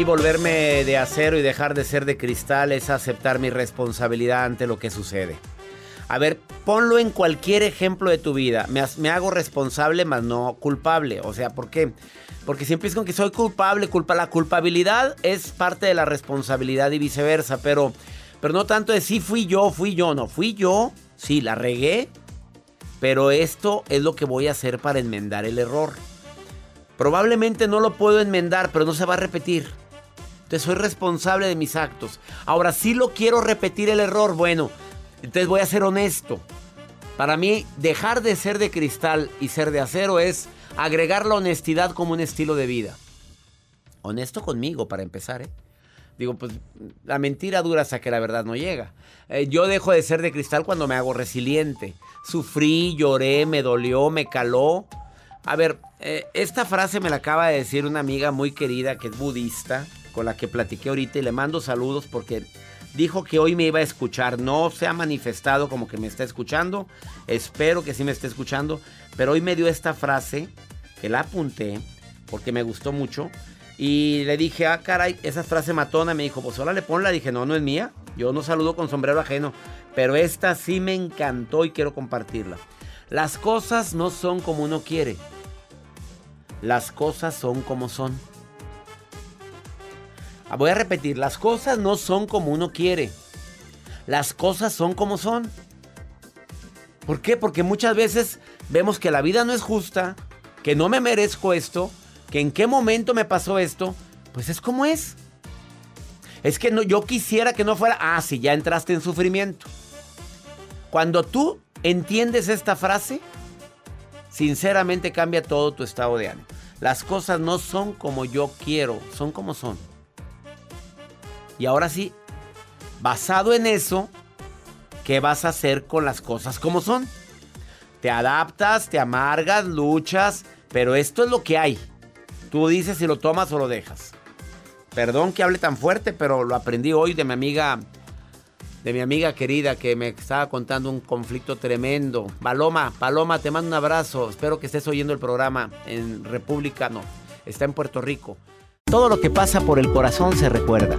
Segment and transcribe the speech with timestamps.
[0.00, 4.66] Mí volverme de acero y dejar de ser de cristal es aceptar mi responsabilidad ante
[4.66, 5.36] lo que sucede.
[6.08, 8.66] A ver, ponlo en cualquier ejemplo de tu vida.
[8.68, 11.20] Me, hago responsable, más no culpable.
[11.22, 11.92] O sea, ¿por qué?
[12.46, 14.14] Porque siempre es con que soy culpable, culpa.
[14.14, 17.60] La culpabilidad es parte de la responsabilidad y viceversa.
[17.60, 17.92] Pero,
[18.40, 20.14] pero no tanto de sí fui yo, fui yo.
[20.14, 20.92] No, fui yo.
[21.16, 22.08] Sí, la regué.
[23.00, 25.92] Pero esto es lo que voy a hacer para enmendar el error.
[26.96, 29.68] Probablemente no lo puedo enmendar, pero no se va a repetir.
[30.50, 32.18] Entonces soy responsable de mis actos.
[32.44, 34.34] Ahora sí lo quiero repetir el error.
[34.34, 34.68] Bueno,
[35.22, 36.40] entonces voy a ser honesto.
[37.16, 41.92] Para mí, dejar de ser de cristal y ser de acero es agregar la honestidad
[41.92, 42.96] como un estilo de vida.
[44.02, 45.50] Honesto conmigo, para empezar, ¿eh?
[46.18, 46.50] Digo, pues
[47.04, 48.92] la mentira dura hasta que la verdad no llega.
[49.28, 51.94] Eh, yo dejo de ser de cristal cuando me hago resiliente.
[52.26, 54.88] Sufrí, lloré, me dolió, me caló.
[55.44, 59.06] A ver, eh, esta frase me la acaba de decir una amiga muy querida que
[59.06, 62.44] es budista, con la que platiqué ahorita y le mando saludos porque
[62.94, 64.38] dijo que hoy me iba a escuchar.
[64.38, 66.86] No se ha manifestado como que me está escuchando.
[67.26, 68.80] Espero que sí me esté escuchando.
[69.16, 70.48] Pero hoy me dio esta frase
[71.00, 71.80] que la apunté
[72.30, 73.30] porque me gustó mucho.
[73.78, 76.14] Y le dije, ah, caray, esa frase matona.
[76.14, 77.10] Me dijo, pues ahora le ponla.
[77.10, 77.92] Dije, no, no es mía.
[78.16, 79.52] Yo no saludo con sombrero ajeno.
[79.94, 82.58] Pero esta sí me encantó y quiero compartirla.
[83.08, 85.16] Las cosas no son como uno quiere.
[86.62, 88.18] Las cosas son como son.
[90.56, 93.10] Voy a repetir, las cosas no son como uno quiere.
[94.06, 95.50] Las cosas son como son.
[97.06, 97.36] ¿Por qué?
[97.36, 100.16] Porque muchas veces vemos que la vida no es justa,
[100.62, 101.90] que no me merezco esto,
[102.30, 103.94] que en qué momento me pasó esto.
[104.32, 105.16] Pues es como es.
[106.42, 109.66] Es que no, yo quisiera que no fuera, ah, si ya entraste en sufrimiento.
[110.90, 113.20] Cuando tú entiendes esta frase,
[114.30, 116.46] sinceramente cambia todo tu estado de ánimo.
[116.80, 119.78] Las cosas no son como yo quiero, son como son.
[121.60, 122.12] Y ahora sí,
[123.02, 124.08] basado en eso,
[125.04, 127.06] ¿qué vas a hacer con las cosas como son?
[128.00, 131.78] Te adaptas, te amargas, luchas, pero esto es lo que hay.
[132.50, 134.12] Tú dices si lo tomas o lo dejas.
[134.94, 137.78] Perdón que hable tan fuerte, pero lo aprendí hoy de mi amiga
[138.82, 142.26] de mi amiga querida que me estaba contando un conflicto tremendo.
[142.40, 144.30] Paloma, Paloma, te mando un abrazo.
[144.30, 147.02] Espero que estés oyendo el programa en República, no,
[147.44, 148.38] está en Puerto Rico.
[148.86, 150.98] Todo lo que pasa por el corazón se recuerda.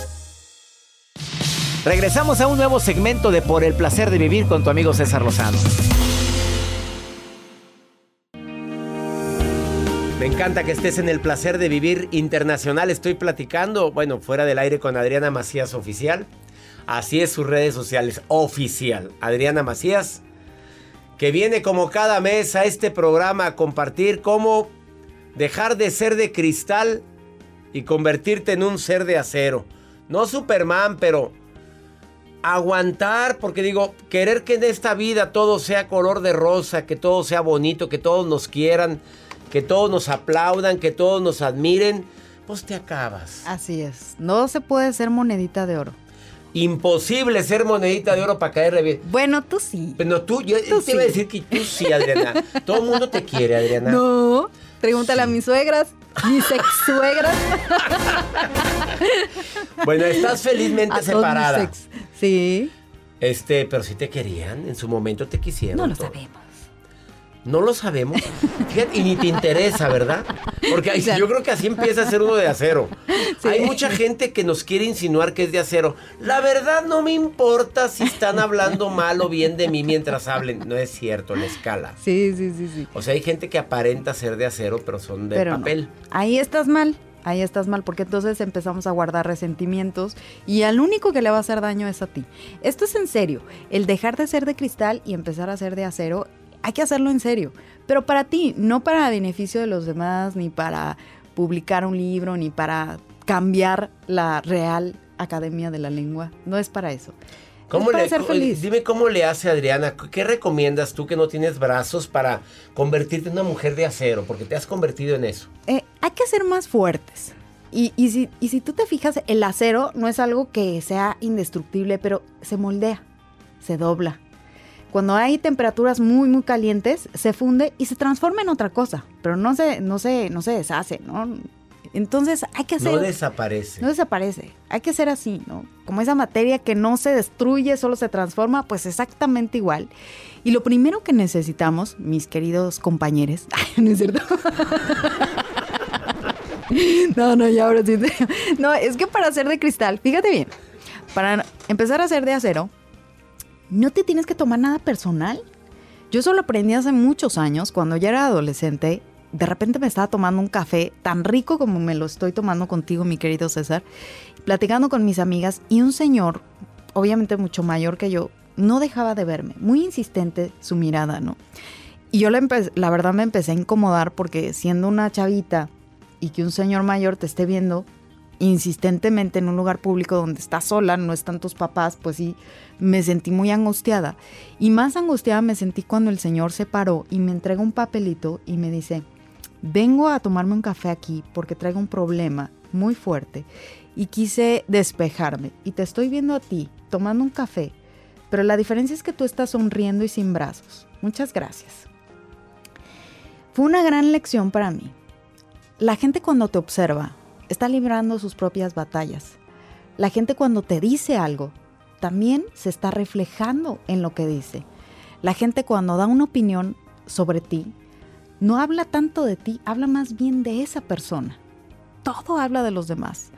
[1.83, 5.23] Regresamos a un nuevo segmento de Por el placer de vivir con tu amigo César
[5.23, 5.57] Lozano.
[10.19, 12.91] Me encanta que estés en el placer de vivir internacional.
[12.91, 16.27] Estoy platicando, bueno, fuera del aire con Adriana Macías Oficial.
[16.85, 19.11] Así es sus redes sociales, oficial.
[19.19, 20.21] Adriana Macías,
[21.17, 24.69] que viene como cada mes a este programa a compartir cómo
[25.33, 27.01] dejar de ser de cristal
[27.73, 29.65] y convertirte en un ser de acero.
[30.09, 31.40] No Superman, pero
[32.43, 37.23] aguantar, porque digo, querer que en esta vida todo sea color de rosa, que todo
[37.23, 38.99] sea bonito, que todos nos quieran
[39.51, 42.05] que todos nos aplaudan, que todos nos admiren,
[42.47, 43.43] pues te acabas.
[43.45, 44.15] Así es.
[44.17, 45.93] No se puede ser monedita de oro.
[46.53, 49.01] Imposible ser monedita de ora para caerle bien.
[49.11, 49.93] Bueno, tú sí.
[49.97, 52.43] Pero tú, yo te iba a decir que tú sí, Adriana.
[52.65, 53.91] Todo el mundo te quiere, Adriana.
[53.91, 54.49] No.
[54.81, 55.89] Pregúntale a mis suegras,
[56.27, 57.35] mis ex suegras.
[59.85, 61.71] bueno, estás felizmente separada.
[62.19, 62.71] Sí.
[63.19, 65.77] Este, pero si te querían, en su momento te quisieron.
[65.77, 66.41] No lo sabemos.
[67.43, 68.21] No lo sabemos.
[68.69, 70.23] Fíjate, y ni te interesa, ¿verdad?
[70.69, 72.87] Porque yo creo que así empieza a ser uno de acero.
[73.43, 75.95] Hay mucha gente que nos quiere insinuar que es de acero.
[76.19, 80.67] La verdad no me importa si están hablando mal o bien de mí mientras hablen.
[80.67, 81.93] No es cierto, la escala.
[82.01, 82.87] Sí, sí, sí, sí.
[82.93, 85.89] O sea, hay gente que aparenta ser de acero, pero son de papel.
[86.11, 86.95] Ahí estás mal.
[87.23, 90.17] Ahí estás mal, porque entonces empezamos a guardar resentimientos
[90.47, 92.25] y al único que le va a hacer daño es a ti.
[92.63, 93.43] Esto es en serio.
[93.69, 96.25] El dejar de ser de cristal y empezar a ser de acero
[96.63, 97.51] hay que hacerlo en serio,
[97.87, 100.97] pero para ti, no para beneficio de los demás, ni para
[101.33, 106.31] publicar un libro, ni para cambiar la Real Academia de la Lengua.
[106.45, 107.13] No es para eso.
[107.69, 108.61] ¿Cómo es para ser feliz.
[108.61, 109.95] Dime cómo le hace Adriana.
[109.95, 112.41] ¿Qué recomiendas tú que no tienes brazos para
[112.73, 114.25] convertirte en una mujer de acero?
[114.27, 115.47] Porque te has convertido en eso.
[115.67, 117.33] Eh, hay que ser más fuertes.
[117.71, 121.15] Y, y, si, y si tú te fijas, el acero no es algo que sea
[121.21, 123.01] indestructible, pero se moldea,
[123.61, 124.19] se dobla,
[124.91, 129.35] cuando hay temperaturas muy, muy calientes, se funde y se transforma en otra cosa, pero
[129.35, 131.27] no se, no se, no se deshace, ¿no?
[131.93, 132.93] Entonces hay que hacer...
[132.93, 133.81] No desaparece.
[133.81, 134.51] No desaparece.
[134.69, 135.65] Hay que ser así, ¿no?
[135.85, 139.89] Como esa materia que no se destruye, solo se transforma, pues exactamente igual.
[140.43, 143.47] Y lo primero que necesitamos, mis queridos compañeros,
[143.77, 144.21] ¿no es cierto?
[147.15, 147.97] no, no, ya ahora sí.
[148.57, 150.47] No, es que para hacer de cristal, fíjate bien,
[151.13, 152.69] para empezar a hacer de acero,
[153.71, 155.41] no te tienes que tomar nada personal.
[156.11, 159.01] Yo eso lo aprendí hace muchos años, cuando ya era adolescente.
[159.31, 163.05] De repente me estaba tomando un café tan rico como me lo estoy tomando contigo,
[163.05, 163.81] mi querido César,
[164.43, 166.41] platicando con mis amigas y un señor,
[166.93, 171.37] obviamente mucho mayor que yo, no dejaba de verme, muy insistente su mirada, ¿no?
[172.11, 172.45] Y yo la,
[172.75, 175.69] la verdad me empecé a incomodar porque siendo una chavita
[176.19, 177.85] y que un señor mayor te esté viendo,
[178.41, 182.35] insistentemente en un lugar público donde estás sola, no están tus papás, pues sí,
[182.79, 184.15] me sentí muy angustiada.
[184.59, 188.41] Y más angustiada me sentí cuando el señor se paró y me entrega un papelito
[188.45, 189.03] y me dice,
[189.61, 193.45] vengo a tomarme un café aquí porque traigo un problema muy fuerte
[193.95, 197.71] y quise despejarme y te estoy viendo a ti tomando un café,
[198.31, 200.87] pero la diferencia es que tú estás sonriendo y sin brazos.
[201.01, 201.85] Muchas gracias.
[203.53, 204.91] Fue una gran lección para mí.
[205.77, 207.15] La gente cuando te observa
[207.51, 209.33] está librando sus propias batallas.
[209.97, 211.51] La gente cuando te dice algo,
[211.99, 214.63] también se está reflejando en lo que dice.
[215.21, 217.73] La gente cuando da una opinión sobre ti,
[218.39, 221.37] no habla tanto de ti, habla más bien de esa persona.
[222.03, 223.31] Todo habla de los demás,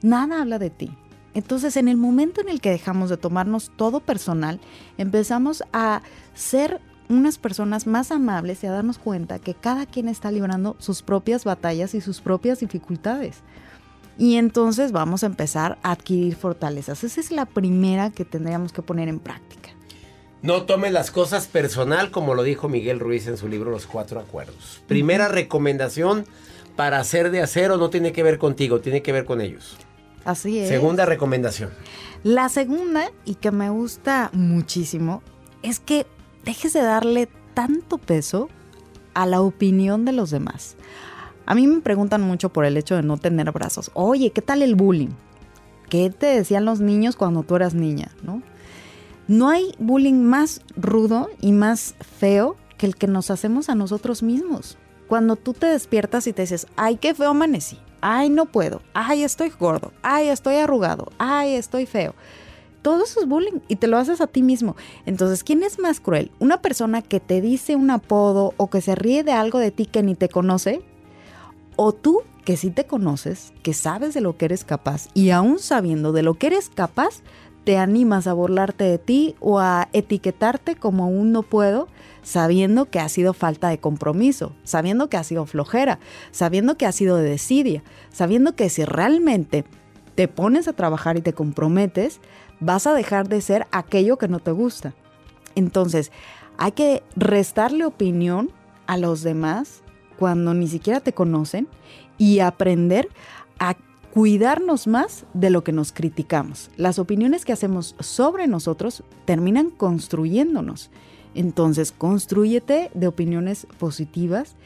[0.00, 0.90] nada habla de ti.
[1.34, 4.60] Entonces, en el momento en el que dejamos de tomarnos todo personal,
[4.96, 6.00] empezamos a
[6.32, 11.02] ser unas personas más amables y a darnos cuenta que cada quien está librando sus
[11.02, 13.38] propias batallas y sus propias dificultades.
[14.18, 17.04] Y entonces vamos a empezar a adquirir fortalezas.
[17.04, 19.70] Esa es la primera que tendríamos que poner en práctica.
[20.42, 24.20] No tomes las cosas personal, como lo dijo Miguel Ruiz en su libro Los Cuatro
[24.20, 24.82] Acuerdos.
[24.86, 26.26] Primera recomendación
[26.76, 29.76] para hacer de acero no tiene que ver contigo, tiene que ver con ellos.
[30.24, 30.68] Así es.
[30.68, 31.70] Segunda recomendación.
[32.22, 35.22] La segunda, y que me gusta muchísimo,
[35.62, 36.06] es que
[36.48, 38.48] dejes de darle tanto peso
[39.12, 40.76] a la opinión de los demás.
[41.44, 43.90] A mí me preguntan mucho por el hecho de no tener brazos.
[43.92, 45.10] Oye, ¿qué tal el bullying?
[45.90, 48.10] ¿Qué te decían los niños cuando tú eras niña?
[48.22, 48.42] ¿no?
[49.28, 54.22] no hay bullying más rudo y más feo que el que nos hacemos a nosotros
[54.22, 54.78] mismos.
[55.06, 59.22] Cuando tú te despiertas y te dices, ay, qué feo amanecí, ay, no puedo, ay,
[59.22, 62.14] estoy gordo, ay, estoy arrugado, ay, estoy feo.
[62.88, 64.74] Todo eso es bullying y te lo haces a ti mismo.
[65.04, 66.30] Entonces, ¿quién es más cruel?
[66.38, 69.84] ¿Una persona que te dice un apodo o que se ríe de algo de ti
[69.84, 70.80] que ni te conoce?
[71.76, 75.58] O tú que sí te conoces, que sabes de lo que eres capaz y aún
[75.58, 77.20] sabiendo de lo que eres capaz,
[77.64, 81.88] te animas a burlarte de ti o a etiquetarte como un no puedo,
[82.22, 85.98] sabiendo que ha sido falta de compromiso, sabiendo que ha sido flojera,
[86.30, 89.66] sabiendo que ha sido de desidia, sabiendo que si realmente
[90.18, 92.18] te pones a trabajar y te comprometes,
[92.60, 94.94] vas a dejar de ser aquello que no te gusta.
[95.54, 96.12] Entonces,
[96.56, 98.50] hay que restarle opinión
[98.86, 99.82] a los demás
[100.18, 101.68] cuando ni siquiera te conocen
[102.18, 103.08] y aprender
[103.58, 103.76] a
[104.12, 106.70] cuidarnos más de lo que nos criticamos.
[106.76, 110.90] Las opiniones que hacemos sobre nosotros terminan construyéndonos.
[111.34, 114.56] Entonces, construyete de opiniones positivas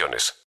[0.00, 0.39] regiones.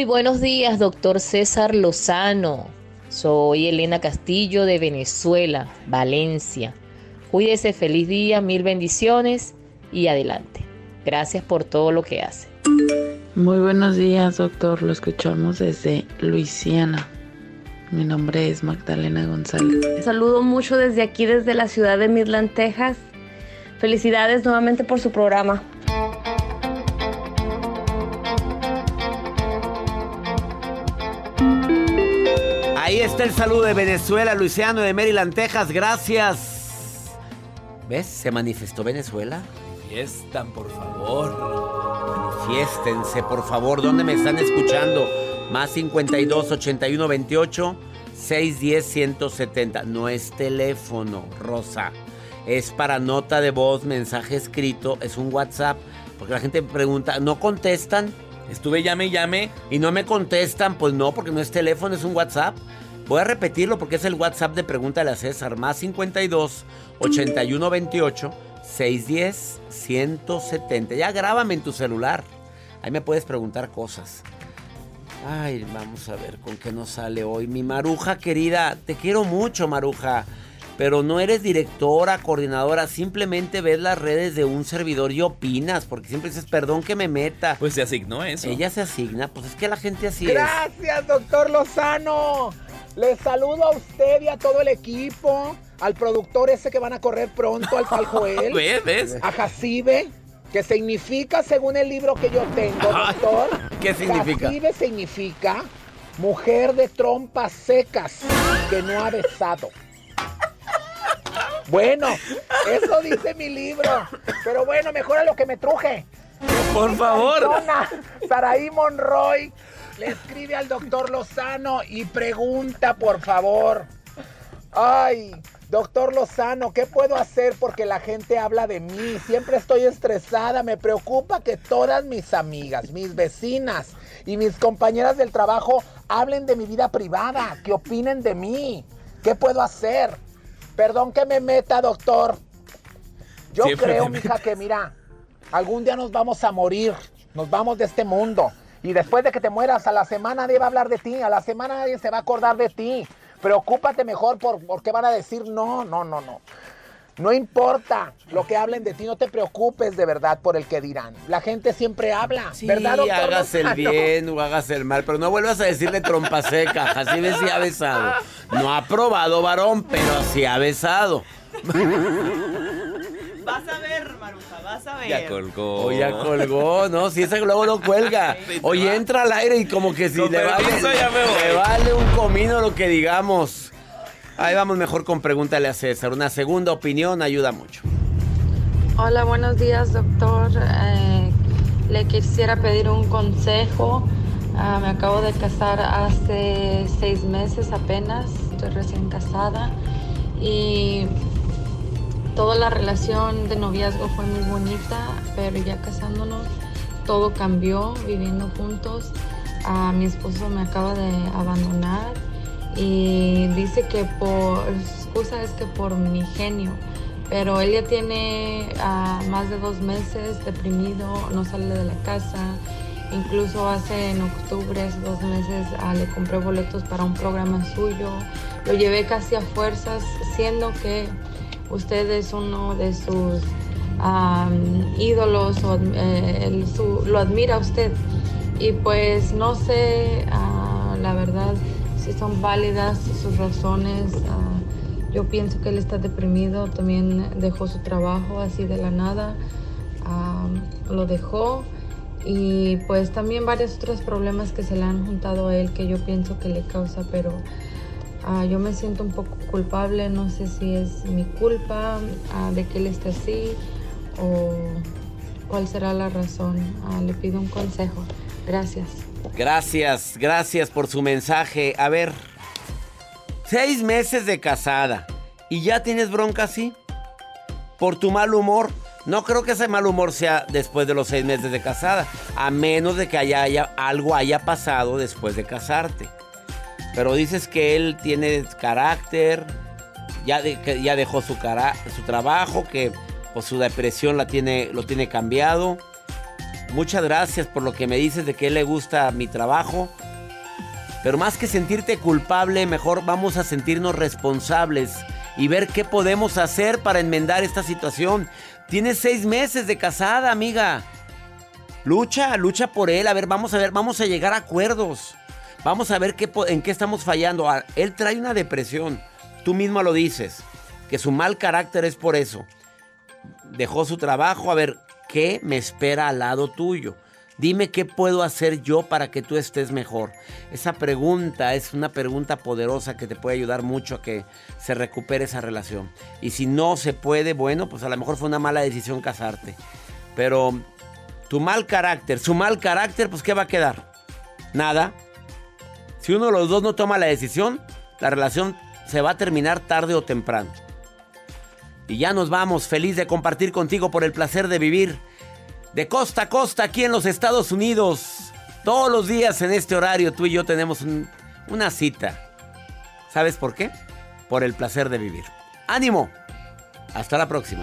[0.00, 2.68] Muy buenos días, doctor César Lozano.
[3.10, 6.72] Soy Elena Castillo de Venezuela, Valencia.
[7.30, 9.54] Cuídese, feliz día, mil bendiciones
[9.92, 10.64] y adelante.
[11.04, 12.48] Gracias por todo lo que hace.
[13.34, 14.82] Muy buenos días, doctor.
[14.82, 17.06] Lo escuchamos desde Luisiana.
[17.90, 20.02] Mi nombre es Magdalena González.
[20.02, 22.96] Saludo mucho desde aquí, desde la ciudad de Midland, Texas.
[23.80, 25.62] Felicidades nuevamente por su programa.
[33.22, 35.70] El saludo de Venezuela, Luisiano de Maryland, Texas.
[35.70, 37.10] Gracias.
[37.86, 38.06] ¿Ves?
[38.06, 39.42] Se manifestó Venezuela.
[39.68, 42.46] Manifiestan, por favor.
[42.46, 43.82] Manifiéstense, por favor.
[43.82, 45.06] ¿Dónde me están escuchando?
[45.52, 47.76] Más 52 81 28
[48.14, 49.82] 610 170.
[49.82, 51.92] No es teléfono, Rosa.
[52.46, 54.96] Es para nota de voz, mensaje escrito.
[55.02, 55.78] Es un WhatsApp.
[56.18, 58.14] Porque la gente pregunta, ¿no contestan?
[58.50, 59.50] Estuve llame y llame.
[59.70, 60.76] Y no me contestan.
[60.76, 62.56] Pues no, porque no es teléfono, es un WhatsApp.
[63.10, 65.56] Voy a repetirlo porque es el WhatsApp de Pregúntale a César.
[65.56, 66.64] Más 52
[67.00, 68.30] 81 28
[68.62, 70.94] 610 170.
[70.94, 72.22] Ya grábame en tu celular.
[72.82, 74.22] Ahí me puedes preguntar cosas.
[75.28, 77.48] Ay, vamos a ver con qué nos sale hoy.
[77.48, 80.24] Mi Maruja querida, te quiero mucho, Maruja.
[80.78, 86.08] Pero no eres directora, coordinadora, simplemente ves las redes de un servidor y opinas, porque
[86.08, 87.56] siempre dices, perdón que me meta.
[87.58, 88.48] Pues se asignó eso.
[88.48, 92.50] Ella se asigna, pues es que la gente así Gracias, doctor Lozano.
[93.00, 97.00] Les saludo a usted y a todo el equipo, al productor ese que van a
[97.00, 98.52] correr pronto, al Tal Joel,
[98.84, 99.16] ¿Ves?
[99.22, 100.08] A Jacibe,
[100.52, 103.48] que significa, según el libro que yo tengo, doctor,
[103.80, 104.48] ¿Qué significa?
[104.48, 105.64] Jacibe significa
[106.18, 108.20] mujer de trompas secas
[108.68, 109.70] que no ha besado.
[111.68, 112.06] Bueno,
[112.70, 113.88] eso dice mi libro.
[114.44, 116.04] Pero bueno, mejor a lo que me truje.
[116.74, 117.62] Por favor.
[118.28, 119.50] Saraí Monroy
[120.00, 123.84] le escribe al doctor Lozano y pregunta, por favor.
[124.72, 125.32] Ay,
[125.68, 129.18] doctor Lozano, ¿qué puedo hacer porque la gente habla de mí?
[129.26, 133.88] Siempre estoy estresada, me preocupa que todas mis amigas, mis vecinas
[134.24, 138.86] y mis compañeras del trabajo hablen de mi vida privada, que opinen de mí.
[139.22, 140.16] ¿Qué puedo hacer?
[140.76, 142.38] Perdón que me meta, doctor.
[143.52, 144.94] Yo Siempre creo, mija, que mira,
[145.52, 146.94] algún día nos vamos a morir,
[147.34, 148.50] nos vamos de este mundo.
[148.82, 151.20] Y después de que te mueras, a la semana nadie va a hablar de ti,
[151.20, 153.06] a la semana nadie se va a acordar de ti.
[153.42, 156.40] Preocúpate mejor por, por qué van a decir no, no, no, no.
[157.18, 160.80] No importa lo que hablen de ti, no te preocupes de verdad por el que
[160.80, 161.14] dirán.
[161.28, 163.14] La gente siempre habla, Sí, ¿verdad, doctor?
[163.14, 166.92] hagas el bien o hagas el mal, pero no vuelvas a decirle trompa seca.
[166.92, 168.14] Así ves si ha besado.
[168.52, 171.22] No ha probado varón, pero sí ha besado.
[173.44, 173.89] Vas a ver,
[175.00, 175.08] ver.
[175.08, 175.86] Ya colgó.
[175.86, 177.10] O ya colgó, ¿no?
[177.10, 178.36] Si ese luego no cuelga.
[178.62, 182.74] Oye, entra al aire y como que si le vale, le vale un comino lo
[182.74, 183.72] que digamos.
[184.36, 186.12] Ahí vamos mejor con pregúntale a César.
[186.12, 187.82] Una segunda opinión ayuda mucho.
[188.96, 190.50] Hola, buenos días, doctor.
[190.56, 191.30] Eh,
[191.90, 194.08] le quisiera pedir un consejo.
[194.56, 198.30] Ah, me acabo de casar hace seis meses apenas.
[198.52, 199.70] Estoy recién casada.
[200.40, 201.06] Y
[202.34, 206.46] toda la relación de noviazgo fue muy bonita, pero ya casándonos
[207.06, 209.12] todo cambió, viviendo juntos.
[209.64, 212.14] Ah, mi esposo me acaba de abandonar
[212.76, 216.70] y dice que por, excusa es que por mi genio,
[217.28, 222.54] pero él ya tiene ah, más de dos meses deprimido, no sale de la casa.
[223.12, 228.08] Incluso hace en octubre, hace dos meses, ah, le compré boletos para un programa suyo.
[228.66, 230.04] Lo llevé casi a fuerzas,
[230.36, 231.08] siendo que
[231.70, 233.42] usted es uno de sus
[234.98, 236.64] ídolos, o, eh,
[237.06, 237.92] lo admira usted.
[238.58, 241.54] Y pues no sé, ah, la verdad,
[241.96, 244.12] si son válidas sus razones.
[244.28, 244.46] ah,
[245.12, 249.34] yo pienso que él está deprimido, también dejó su trabajo así de la nada,
[250.88, 251.64] lo dejó.
[252.24, 255.96] Y pues también varios otros problemas que se le han juntado a él que yo
[256.04, 257.32] pienso que le causa, pero
[258.24, 261.98] ah, yo me siento un poco culpable, no sé si es mi culpa
[262.34, 263.52] ah, de que él esté así
[264.18, 264.54] o
[265.48, 266.58] cuál será la razón.
[266.90, 268.04] Ah, le pido un consejo.
[268.46, 268.86] Gracias.
[269.36, 271.74] Gracias, gracias por su mensaje.
[271.78, 272.12] A ver,
[273.44, 275.06] seis meses de casada
[275.48, 276.72] y ya tienes bronca así.
[277.78, 278.70] Por tu mal humor.
[279.06, 282.06] No creo que ese mal humor sea después de los seis meses de casada,
[282.36, 286.06] a menos de que haya, haya- algo haya pasado después de casarte.
[286.94, 289.44] Pero dices que él tiene carácter,
[290.26, 291.36] ya, dejó su,
[292.04, 292.92] trabajo, que
[293.32, 295.78] pues, su depresión lo tiene cambiado.
[296.72, 299.88] Muchas gracias por lo que me dices de que él le gusta mi trabajo.
[301.02, 304.96] Pero más que sentirte culpable, mejor vamos a sentirnos responsables
[305.36, 308.28] y ver qué podemos hacer para enmendar esta situación.
[308.68, 310.82] Tienes seis meses de casada, amiga.
[311.84, 313.06] Lucha, lucha por él.
[313.06, 315.16] A ver, vamos a ver, vamos a llegar a acuerdos.
[315.64, 317.48] Vamos a ver qué, en qué estamos fallando.
[317.48, 319.00] Ah, Él trae una depresión.
[319.44, 320.42] Tú misma lo dices.
[320.88, 322.46] Que su mal carácter es por eso.
[323.44, 324.50] Dejó su trabajo.
[324.50, 326.96] A ver, ¿qué me espera al lado tuyo?
[327.40, 330.12] Dime qué puedo hacer yo para que tú estés mejor.
[330.52, 334.26] Esa pregunta es una pregunta poderosa que te puede ayudar mucho a que
[334.58, 335.90] se recupere esa relación.
[336.20, 339.56] Y si no se puede, bueno, pues a lo mejor fue una mala decisión casarte.
[340.14, 340.60] Pero
[341.28, 343.90] tu mal carácter, su mal carácter, pues ¿qué va a quedar?
[344.52, 344.92] Nada.
[346.00, 347.60] Si uno de los dos no toma la decisión,
[348.00, 350.50] la relación se va a terminar tarde o temprano.
[351.88, 354.98] Y ya nos vamos, feliz de compartir contigo por el placer de vivir
[355.74, 358.32] de costa a costa aquí en los Estados Unidos.
[358.64, 361.08] Todos los días en este horario tú y yo tenemos un-
[361.48, 362.30] una cita.
[363.12, 363.70] ¿Sabes por qué?
[364.28, 365.24] Por el placer de vivir.
[365.66, 366.10] ánimo.
[366.94, 367.62] Hasta la próxima.